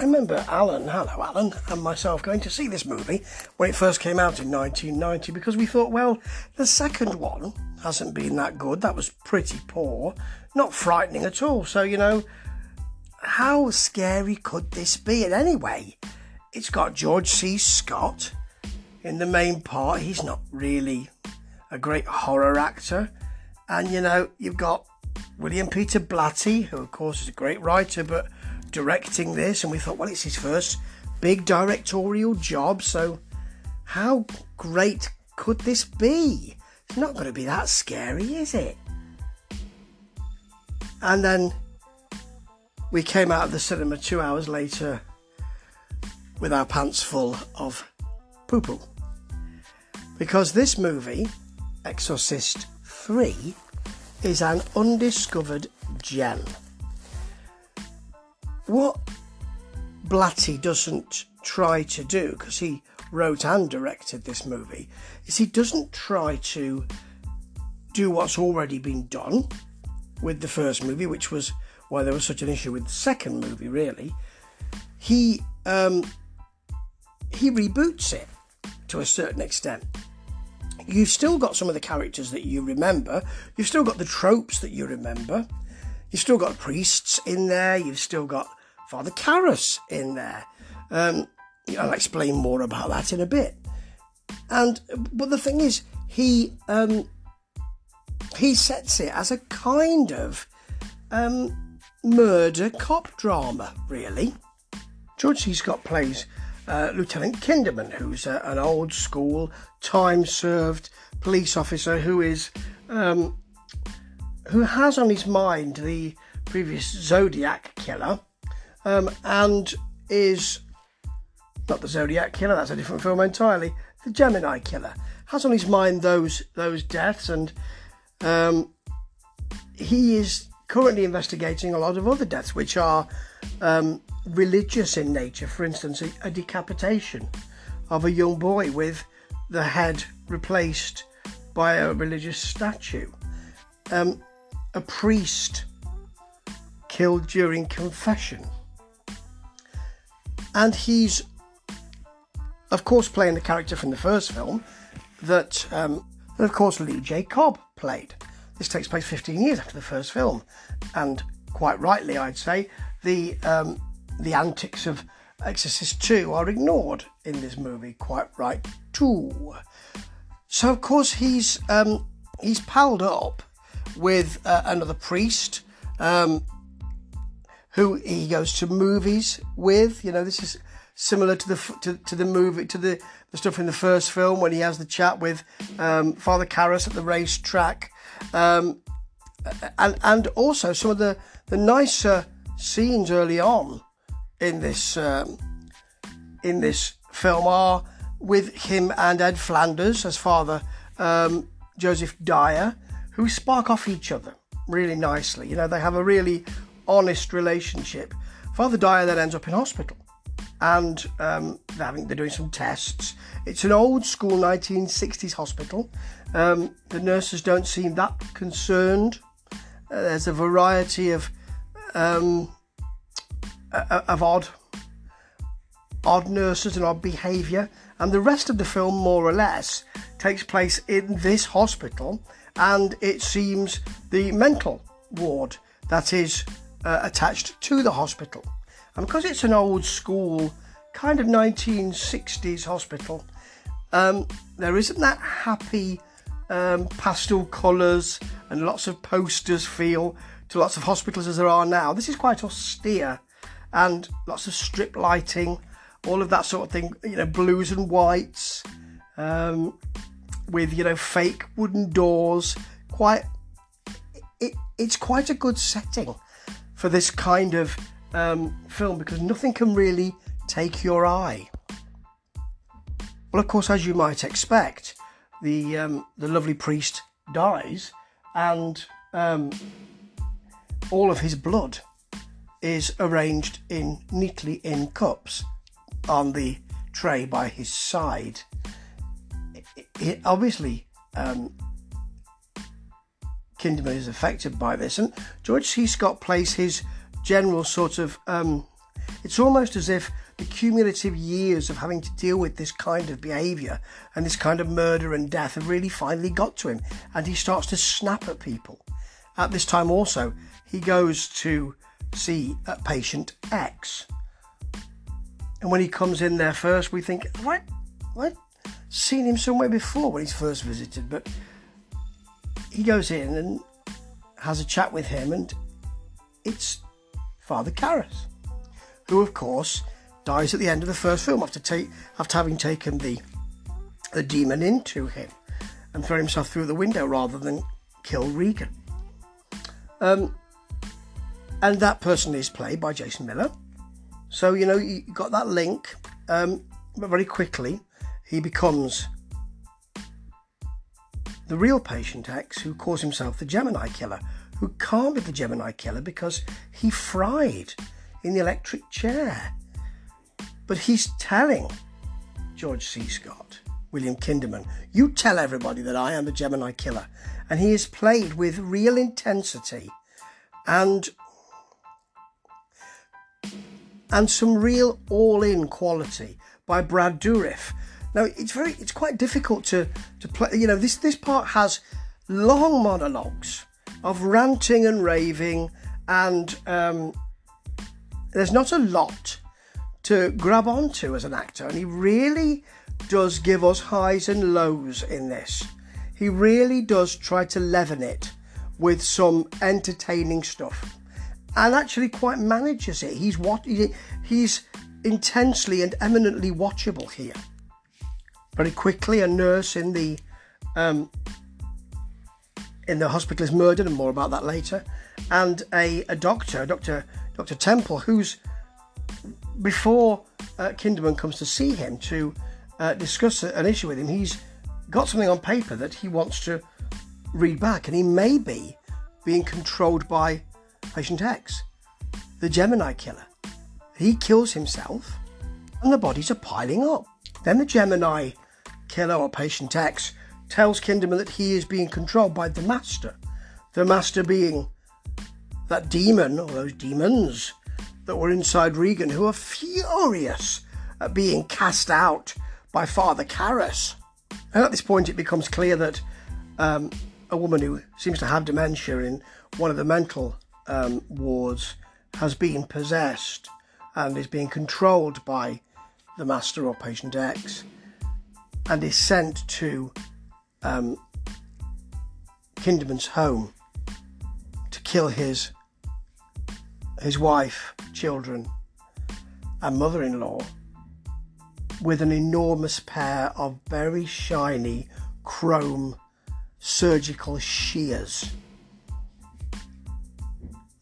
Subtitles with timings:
[0.00, 3.22] I remember Alan, hello Alan, and myself going to see this movie
[3.58, 6.16] when it first came out in 1990 because we thought, well,
[6.56, 8.80] the second one hasn't been that good.
[8.80, 10.14] That was pretty poor,
[10.56, 11.66] not frightening at all.
[11.66, 12.24] So, you know,
[13.20, 15.24] how scary could this be?
[15.24, 15.98] And anyway,
[16.54, 17.58] it's got George C.
[17.58, 18.32] Scott
[19.02, 20.00] in the main part.
[20.00, 21.10] He's not really
[21.70, 23.10] a great horror actor.
[23.68, 24.86] And, you know, you've got
[25.38, 28.28] William Peter Blatty, who, of course, is a great writer, but
[28.70, 29.64] directing this.
[29.64, 30.78] And we thought, well, it's his first
[31.20, 32.82] big directorial job.
[32.82, 33.18] So,
[33.84, 36.56] how great could this be?
[36.88, 38.76] It's not going to be that scary, is it?
[41.02, 41.52] And then
[42.90, 45.00] we came out of the cinema two hours later
[46.40, 47.88] with our pants full of
[48.48, 48.80] poo poo.
[50.18, 51.28] Because this movie,
[51.84, 53.54] Exorcist 3,
[54.22, 55.68] is an undiscovered
[56.02, 56.40] gem.
[58.70, 59.00] What
[60.06, 64.88] Blatty doesn't try to do, because he wrote and directed this movie,
[65.26, 66.86] is he doesn't try to
[67.94, 69.48] do what's already been done
[70.22, 71.50] with the first movie, which was
[71.88, 74.14] why there was such an issue with the second movie, really.
[74.98, 76.08] He um,
[77.32, 78.28] he reboots it
[78.86, 79.82] to a certain extent.
[80.86, 83.20] You've still got some of the characters that you remember.
[83.56, 85.48] You've still got the tropes that you remember.
[86.12, 87.76] You've still got priests in there.
[87.76, 88.46] You've still got
[88.90, 90.44] Father Karras in there.
[90.90, 91.28] Um,
[91.78, 93.54] I'll explain more about that in a bit.
[94.50, 94.80] And
[95.12, 97.08] but the thing is, he um,
[98.36, 100.44] he sets it as a kind of
[101.12, 104.34] um, murder cop drama, really.
[105.16, 105.54] George C.
[105.54, 106.26] Scott plays
[106.66, 112.50] uh, Lieutenant Kinderman, who's uh, an old school, time served police officer who is
[112.88, 113.38] um,
[114.48, 118.18] who has on his mind the previous Zodiac killer
[118.84, 119.74] um, and
[120.08, 120.60] is
[121.68, 123.72] not the Zodiac killer, that's a different film entirely.
[124.04, 124.94] The Gemini killer
[125.26, 127.52] has on his mind those those deaths, and
[128.22, 128.72] um,
[129.76, 133.06] he is currently investigating a lot of other deaths, which are
[133.60, 135.46] um, religious in nature.
[135.46, 137.28] For instance, a, a decapitation
[137.90, 139.04] of a young boy with
[139.50, 141.04] the head replaced
[141.54, 143.10] by a religious statue,
[143.90, 144.22] um,
[144.74, 145.64] a priest
[146.88, 148.44] killed during confession,
[150.54, 151.22] and he's,
[152.70, 154.64] of course, playing the character from the first film
[155.22, 156.04] that, um,
[156.38, 157.22] that of course, Lee J.
[157.22, 158.14] Cobb played.
[158.58, 160.42] This takes place 15 years after the first film,
[160.94, 161.22] and
[161.52, 162.68] quite rightly, I'd say,
[163.02, 163.80] the um,
[164.18, 165.04] the antics of
[165.44, 167.94] Exorcist 2 are ignored in this movie.
[167.94, 169.54] Quite right too.
[170.48, 172.06] So of course he's um,
[172.40, 173.42] he's palled up
[173.96, 175.62] with uh, another priest
[175.98, 176.44] um,
[177.72, 180.04] who he goes to movies with.
[180.04, 180.58] You know, this is
[180.94, 183.00] similar to the to, to the movie to the,
[183.30, 185.42] the stuff in the first film when he has the chat with
[185.78, 187.90] um, Father Karras at the racetrack,
[188.34, 188.80] um,
[189.78, 191.16] and and also some of the
[191.46, 192.26] the nicer
[192.56, 193.80] scenes early on
[194.40, 195.38] in this um,
[196.42, 197.84] in this film are
[198.18, 200.62] with him and Ed Flanders as father
[200.98, 201.48] um,
[201.78, 202.76] Joseph Dyer,
[203.12, 204.34] who spark off each other
[204.68, 205.48] really nicely.
[205.48, 206.44] You know, they have a really
[206.90, 208.12] honest relationship.
[208.54, 209.96] Father Dyer then ends up in hospital,
[210.60, 213.14] and um, they're, having, they're doing some tests.
[213.46, 215.88] It's an old school 1960s hospital.
[216.34, 219.20] Um, the nurses don't seem that concerned.
[219.52, 221.30] Uh, there's a variety of
[221.94, 222.48] um,
[223.72, 224.48] of odd
[226.04, 229.84] odd nurses and odd behaviour, and the rest of the film, more or less,
[230.18, 232.22] takes place in this hospital,
[232.56, 233.80] and it seems
[234.10, 235.56] the mental ward
[235.88, 236.44] that is
[236.84, 238.44] uh, attached to the hospital.
[238.96, 240.52] And because it's an old school,
[240.92, 243.24] kind of 1960s hospital,
[243.92, 244.26] um,
[244.56, 246.00] there isn't that happy
[246.48, 248.20] um, pastel colours
[248.50, 250.16] and lots of posters feel
[250.48, 251.92] to lots of hospitals as there are now.
[251.92, 253.20] This is quite austere
[253.72, 255.58] and lots of strip lighting,
[256.06, 256.92] all of that sort of thing.
[257.04, 258.64] You know, blues and whites,
[259.16, 259.78] um,
[260.50, 262.56] with you know fake wooden doors.
[262.90, 263.22] Quite,
[264.40, 266.14] it, it's quite a good setting
[266.80, 267.76] for this kind of
[268.14, 270.14] um, film because nothing can really
[270.48, 271.46] take your eye.
[273.30, 274.94] Well, of course, as you might expect,
[275.42, 277.02] the um, the lovely priest
[277.34, 277.92] dies,
[278.34, 278.82] and
[279.12, 279.50] um,
[280.90, 281.78] all of his blood
[282.62, 285.44] is arranged in neatly in cups
[286.08, 286.56] on the
[286.92, 288.40] tray by his side.
[289.54, 291.52] It, it, obviously, um,
[293.60, 295.12] Kinderman is affected by this, and
[295.42, 295.86] George C.
[295.86, 296.82] Scott plays his
[297.22, 298.66] general sort of um,
[299.22, 303.20] it's almost as if the cumulative years of having to deal with this kind of
[303.20, 303.78] behaviour
[304.14, 306.80] and this kind of murder and death have really finally got to him,
[307.14, 308.80] and he starts to snap at people.
[309.36, 310.32] At this time, also,
[310.66, 311.74] he goes to
[312.14, 314.06] see patient X.
[315.60, 317.62] And when he comes in there first, we think, what?
[318.14, 318.34] What?
[318.88, 321.28] Seen him somewhere before when he's first visited, but
[322.70, 323.60] he goes in and
[324.38, 325.52] has a chat with him, and
[326.44, 326.78] it's
[327.40, 328.26] Father Karras,
[329.08, 329.82] who, of course,
[330.24, 331.88] dies at the end of the first film after, take,
[332.18, 333.20] after having taken the,
[334.12, 335.28] the demon into him
[335.92, 337.62] and thrown himself through the window rather than
[338.04, 338.68] kill Regan.
[340.00, 340.34] Um,
[341.62, 343.50] and that person is played by Jason Miller.
[344.28, 345.94] So, you know, you got that link,
[346.28, 346.62] um,
[346.96, 347.80] but very quickly
[348.24, 349.08] he becomes
[351.50, 354.20] the real patient X who calls himself the Gemini Killer,
[354.60, 357.74] who can't be the Gemini Killer because he fried
[358.22, 359.52] in the electric chair.
[360.68, 361.68] But he's telling
[362.54, 363.02] George C.
[363.08, 363.58] Scott,
[363.90, 367.08] William Kinderman, you tell everybody that I am the Gemini Killer.
[367.50, 369.90] And he is played with real intensity
[370.68, 371.08] and
[374.12, 377.72] and some real all-in quality by Brad Dourif.
[378.14, 379.88] Now it's very it's quite difficult to
[380.20, 380.50] to play.
[380.54, 381.80] You know this this part has
[382.28, 383.66] long monologues
[384.02, 385.70] of ranting and raving,
[386.08, 387.12] and um,
[388.32, 389.40] there's not a lot
[390.04, 392.64] to grab onto as an actor, and he really
[393.08, 395.64] does give us highs and lows in this.
[396.16, 398.30] He really does try to leaven it
[398.78, 400.96] with some entertaining stuff
[401.56, 403.16] and actually quite manages it.
[403.16, 403.64] He's what
[404.24, 404.62] he's
[405.04, 407.34] intensely and eminently watchable here.
[408.60, 410.18] Very quickly, a nurse in the
[410.76, 411.10] um,
[412.86, 414.84] in the hospital is murdered, and more about that later.
[415.30, 417.06] And a, a doctor, Doctor
[417.38, 418.36] Doctor Temple, who's
[419.62, 420.24] before
[420.58, 422.34] uh, Kinderman comes to see him to
[422.78, 424.42] uh, discuss an issue with him, he's
[424.90, 426.60] got something on paper that he wants to
[427.32, 428.76] read back, and he may be
[429.24, 430.42] being controlled by
[430.94, 431.62] Patient X,
[432.40, 433.24] the Gemini killer.
[433.96, 435.16] He kills himself,
[435.82, 437.06] and the bodies are piling up.
[437.42, 438.32] Then the Gemini
[438.90, 440.12] killer or Patient X
[440.48, 443.16] tells Kinderman that he is being controlled by the Master.
[443.72, 444.68] The Master being
[445.68, 447.52] that demon or those demons
[448.04, 450.62] that were inside Regan who are furious
[451.00, 452.34] at being cast out
[452.72, 453.94] by Father Karras.
[454.52, 456.00] And at this point, it becomes clear that
[456.58, 456.90] um,
[457.30, 459.22] a woman who seems to have dementia in
[459.56, 460.36] one of the mental
[460.66, 461.76] um, wards
[462.14, 463.48] has been possessed
[463.94, 465.60] and is being controlled by
[466.18, 467.64] the master or patient X
[468.70, 469.90] and is sent to
[470.62, 470.96] um,
[472.54, 473.52] Kinderman's home
[474.70, 475.50] to kill his
[477.02, 478.48] his wife, children,
[479.62, 480.38] and mother-in-law
[481.82, 484.86] with an enormous pair of very shiny
[485.24, 485.96] chrome
[486.60, 488.30] surgical shears.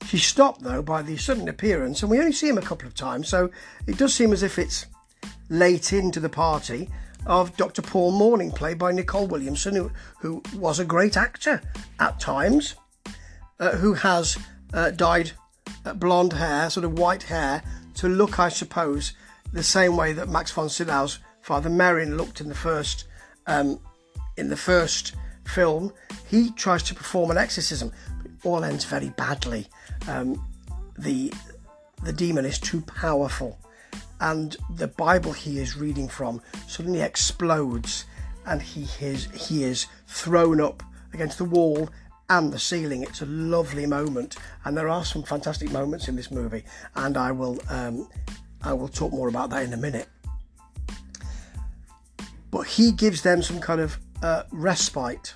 [0.05, 2.95] She's stopped though by the sudden appearance, and we only see him a couple of
[2.95, 3.51] times, so
[3.87, 4.85] it does seem as if it's
[5.49, 6.91] late into the party
[7.29, 7.83] of Dr.
[7.83, 11.61] Paul Morning, played by Nicol Williamson, who, who was a great actor
[12.01, 12.75] at times,
[13.61, 14.39] uh, who has
[14.73, 15.33] uh, dyed
[15.85, 17.63] uh, blonde hair, sort of white hair,
[17.97, 19.13] to look, I suppose,
[19.53, 23.05] the same way that Max von Sydow's Father Merrin looked in the first
[23.47, 23.79] um,
[24.37, 25.15] in the first
[25.47, 25.93] film.
[26.29, 27.93] He tries to perform an exorcism,
[28.23, 29.67] but it all ends very badly.
[30.07, 30.45] Um,
[30.99, 31.33] the
[32.03, 33.59] the demon is too powerful
[34.21, 38.05] and the Bible he is reading from suddenly explodes
[38.47, 40.83] and he is he is thrown up
[41.13, 41.89] against the wall
[42.31, 43.03] and the ceiling.
[43.03, 47.33] It's a lovely moment, and there are some fantastic moments in this movie, and I
[47.33, 48.09] will um,
[48.63, 50.09] I will talk more about that in a minute.
[52.51, 55.35] But he gives them some kind of uh, respite,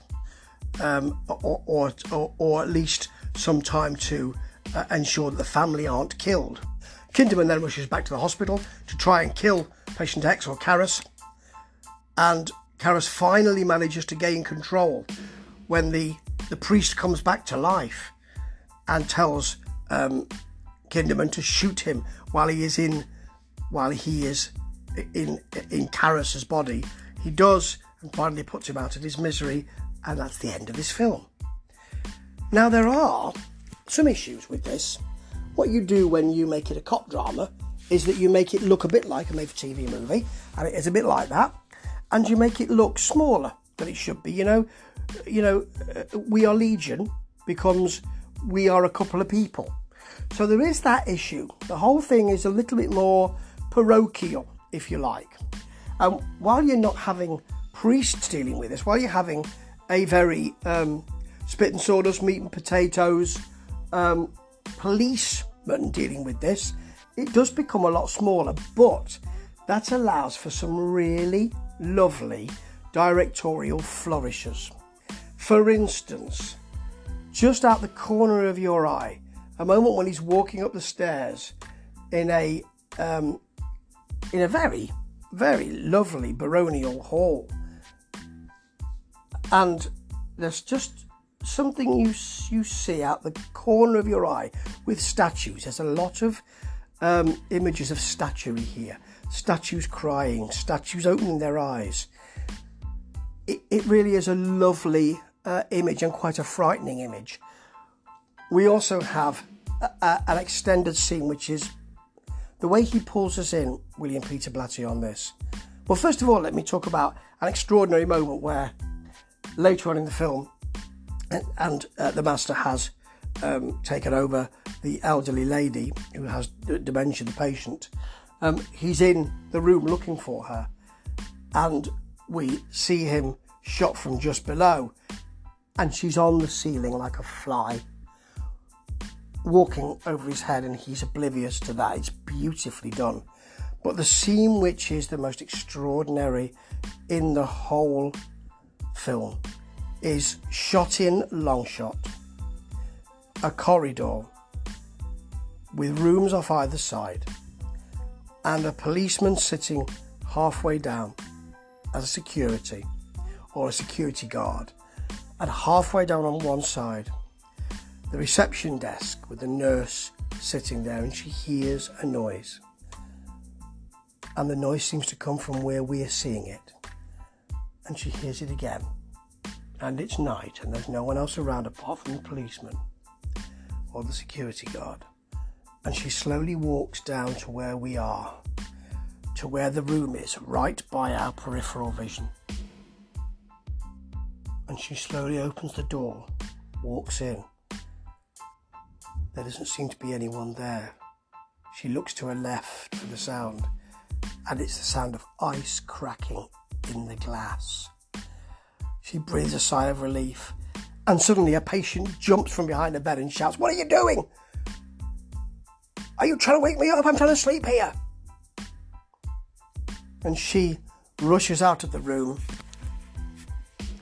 [0.81, 4.35] um, or, or, or, or, at least some time to
[4.75, 6.67] uh, ensure that the family aren't killed.
[7.13, 11.05] Kinderman then rushes back to the hospital to try and kill patient X or Karras,
[12.17, 15.07] and Karras finally manages to gain control
[15.67, 16.15] when the,
[16.49, 18.13] the priest comes back to life
[18.89, 19.57] and tells
[19.91, 20.27] um,
[20.91, 23.05] Kinderman to shoot him while he is in
[23.71, 24.51] while he is
[25.15, 25.41] in
[25.71, 26.85] in Karras's body.
[27.23, 29.67] He does and finally puts him out of his misery,
[30.05, 31.27] and that's the end of this film.
[32.51, 33.33] Now there are
[33.89, 34.99] some issues with this.
[35.55, 37.51] What you do when you make it a cop drama
[37.91, 40.25] is that you make it look a bit like a made for TV movie,
[40.57, 41.55] and it is a bit like that,
[42.11, 44.33] and you make it look smaller than it should be.
[44.33, 44.67] You know,
[45.27, 47.11] you know, uh, we are Legion
[47.47, 48.03] becomes
[48.47, 49.73] we are a couple of people.
[50.33, 51.49] So there is that issue.
[51.69, 53.37] The whole thing is a little bit more
[53.71, 55.29] parochial, if you like.
[56.01, 57.41] And while you're not having
[57.73, 59.45] priests dealing with this, while you're having
[59.91, 61.05] a very um,
[61.47, 63.39] spit and sawdust, meat and potatoes
[63.93, 64.33] um,
[64.83, 66.73] policeman dealing with this,
[67.17, 68.53] it does become a lot smaller.
[68.75, 69.17] But
[69.69, 72.51] that allows for some really lovely
[72.93, 74.73] directorial flourishes.
[75.37, 76.57] For instance,
[77.31, 79.21] just out the corner of your eye,
[79.61, 81.53] a moment when he's walking up the stairs
[82.11, 82.63] in a
[82.99, 83.41] um,
[84.33, 84.91] in a very
[85.31, 87.49] very lovely baronial hall,
[89.53, 89.89] and
[90.37, 91.07] there's just
[91.45, 92.15] something you
[92.51, 94.51] you see out the corner of your eye
[94.87, 95.65] with statues.
[95.65, 96.43] There's a lot of
[97.01, 98.99] um, images of statuary here.
[99.31, 102.07] Statues crying, statues opening their eyes.
[103.47, 107.41] It, it really is a lovely uh, image and quite a frightening image.
[108.51, 109.43] We also have
[109.81, 111.71] a, a, an extended scene, which is
[112.61, 115.33] the way he pulls us in, William Peter Blatty, on this.
[115.89, 118.71] Well, first of all, let me talk about an extraordinary moment where
[119.57, 120.49] later on in the film,
[121.59, 122.91] and, uh, the master has
[123.43, 124.49] um, taken over
[124.83, 127.89] the elderly lady who has dementia, the patient.
[128.41, 130.69] Um, he's in the room looking for her,
[131.55, 131.89] and
[132.29, 134.93] we see him shot from just below,
[135.79, 137.81] and she's on the ceiling like a fly,
[139.45, 141.97] walking over his head, and he's oblivious to that.
[141.97, 143.23] It's beautifully done.
[143.85, 146.53] But the scene which is the most extraordinary
[147.09, 148.13] in the whole
[148.95, 149.39] film
[150.03, 151.97] is shot in long shot,
[153.43, 154.23] a corridor
[155.75, 157.25] with rooms off either side,
[158.45, 159.89] and a policeman sitting
[160.29, 161.15] halfway down
[161.95, 162.85] as a security
[163.55, 164.73] or a security guard,
[165.41, 167.09] and halfway down on one side,
[168.11, 172.61] the reception desk with the nurse sitting there, and she hears a noise.
[174.37, 176.73] And the noise seems to come from where we are seeing it.
[177.87, 178.83] And she hears it again
[179.83, 182.77] and it's night and there's no one else around apart from the policeman
[183.93, 185.05] or the security guard.
[185.85, 188.33] And she slowly walks down to where we are,
[189.35, 192.29] to where the room is, right by our peripheral vision.
[194.69, 196.27] And she slowly opens the door,
[196.85, 197.43] walks in.
[199.35, 200.95] There doesn't seem to be anyone there.
[201.75, 203.65] She looks to her left for the sound,
[204.49, 206.47] and it's the sound of ice cracking
[206.95, 207.89] in the glass.
[209.03, 210.53] She breathes a sigh of relief,
[211.07, 214.25] and suddenly a patient jumps from behind the bed and shouts, What are you doing?
[216.19, 217.05] Are you trying to wake me up?
[217.05, 217.93] I'm trying to sleep here.
[220.25, 220.79] And she
[221.21, 222.41] rushes out of the room,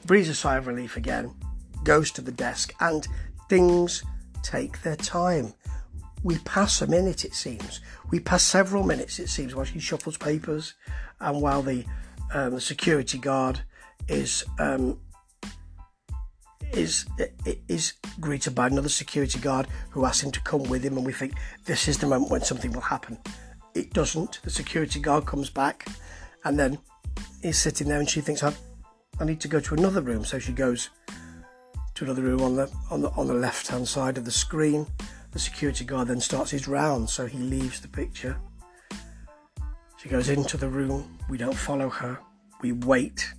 [0.04, 1.34] breathes a sigh of relief again,
[1.82, 3.08] goes to the desk, and
[3.48, 4.04] things
[4.42, 5.54] take their time.
[6.22, 7.80] We pass a minute, it seems.
[8.10, 10.74] We pass several minutes, it seems, while she shuffles papers
[11.20, 11.86] and while the,
[12.34, 13.62] um, the security guard
[14.10, 14.98] is um,
[16.72, 17.06] is
[17.68, 21.12] is greeted by another security guard who asks him to come with him, and we
[21.12, 23.18] think this is the moment when something will happen.
[23.74, 24.40] It doesn't.
[24.42, 25.86] The security guard comes back,
[26.44, 26.78] and then
[27.42, 28.52] he's sitting there, and she thinks, "I,
[29.18, 30.90] I need to go to another room." So she goes
[31.94, 34.86] to another room on the on the on the left hand side of the screen.
[35.32, 38.36] The security guard then starts his round, so he leaves the picture.
[39.98, 41.18] She goes into the room.
[41.28, 42.18] We don't follow her.
[42.62, 43.32] We wait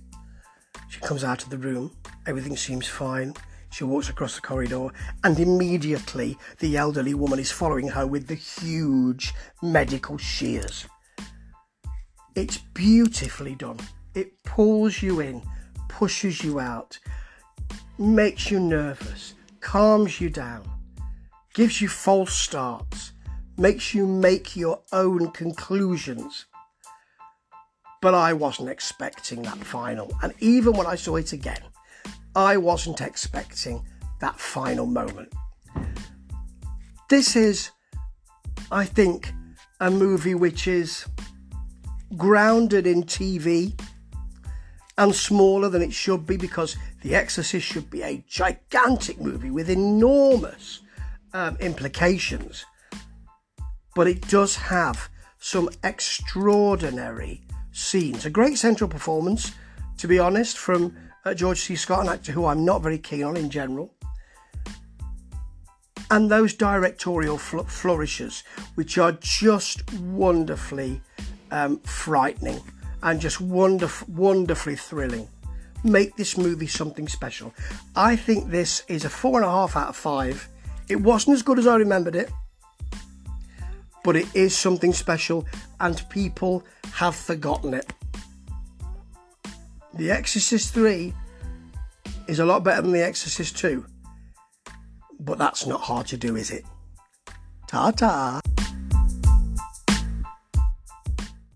[0.92, 1.90] she comes out of the room,
[2.26, 3.32] everything seems fine.
[3.70, 4.88] She walks across the corridor,
[5.24, 9.32] and immediately the elderly woman is following her with the huge
[9.62, 10.84] medical shears.
[12.34, 13.78] It's beautifully done.
[14.14, 15.40] It pulls you in,
[15.88, 16.98] pushes you out,
[17.98, 20.68] makes you nervous, calms you down,
[21.54, 23.12] gives you false starts,
[23.56, 26.44] makes you make your own conclusions
[28.02, 30.12] but I wasn't expecting that final.
[30.22, 31.62] And even when I saw it again,
[32.34, 33.86] I wasn't expecting
[34.20, 35.32] that final moment.
[37.08, 37.70] This is,
[38.72, 39.32] I think,
[39.80, 41.06] a movie which is
[42.16, 43.80] grounded in TV
[44.98, 49.70] and smaller than it should be because The Exorcist should be a gigantic movie with
[49.70, 50.80] enormous
[51.32, 52.66] um, implications.
[53.94, 57.42] But it does have some extraordinary
[57.72, 58.24] scenes.
[58.24, 59.52] A great central performance,
[59.98, 61.76] to be honest, from uh, George C.
[61.76, 63.92] Scott, an actor who I'm not very keen on in general.
[66.10, 71.00] And those directorial fl- flourishes, which are just wonderfully
[71.50, 72.60] um, frightening
[73.02, 75.28] and just wonderf- wonderfully thrilling,
[75.84, 77.54] make this movie something special.
[77.96, 80.48] I think this is a four and a half out of five.
[80.88, 82.30] It wasn't as good as I remembered it.
[84.04, 85.46] But it is something special
[85.80, 87.92] and people have forgotten it.
[89.94, 91.12] The Exorcist 3
[92.28, 93.84] is a lot better than The Exorcist 2,
[95.20, 96.64] but that's not hard to do, is it?
[97.66, 98.40] Ta ta!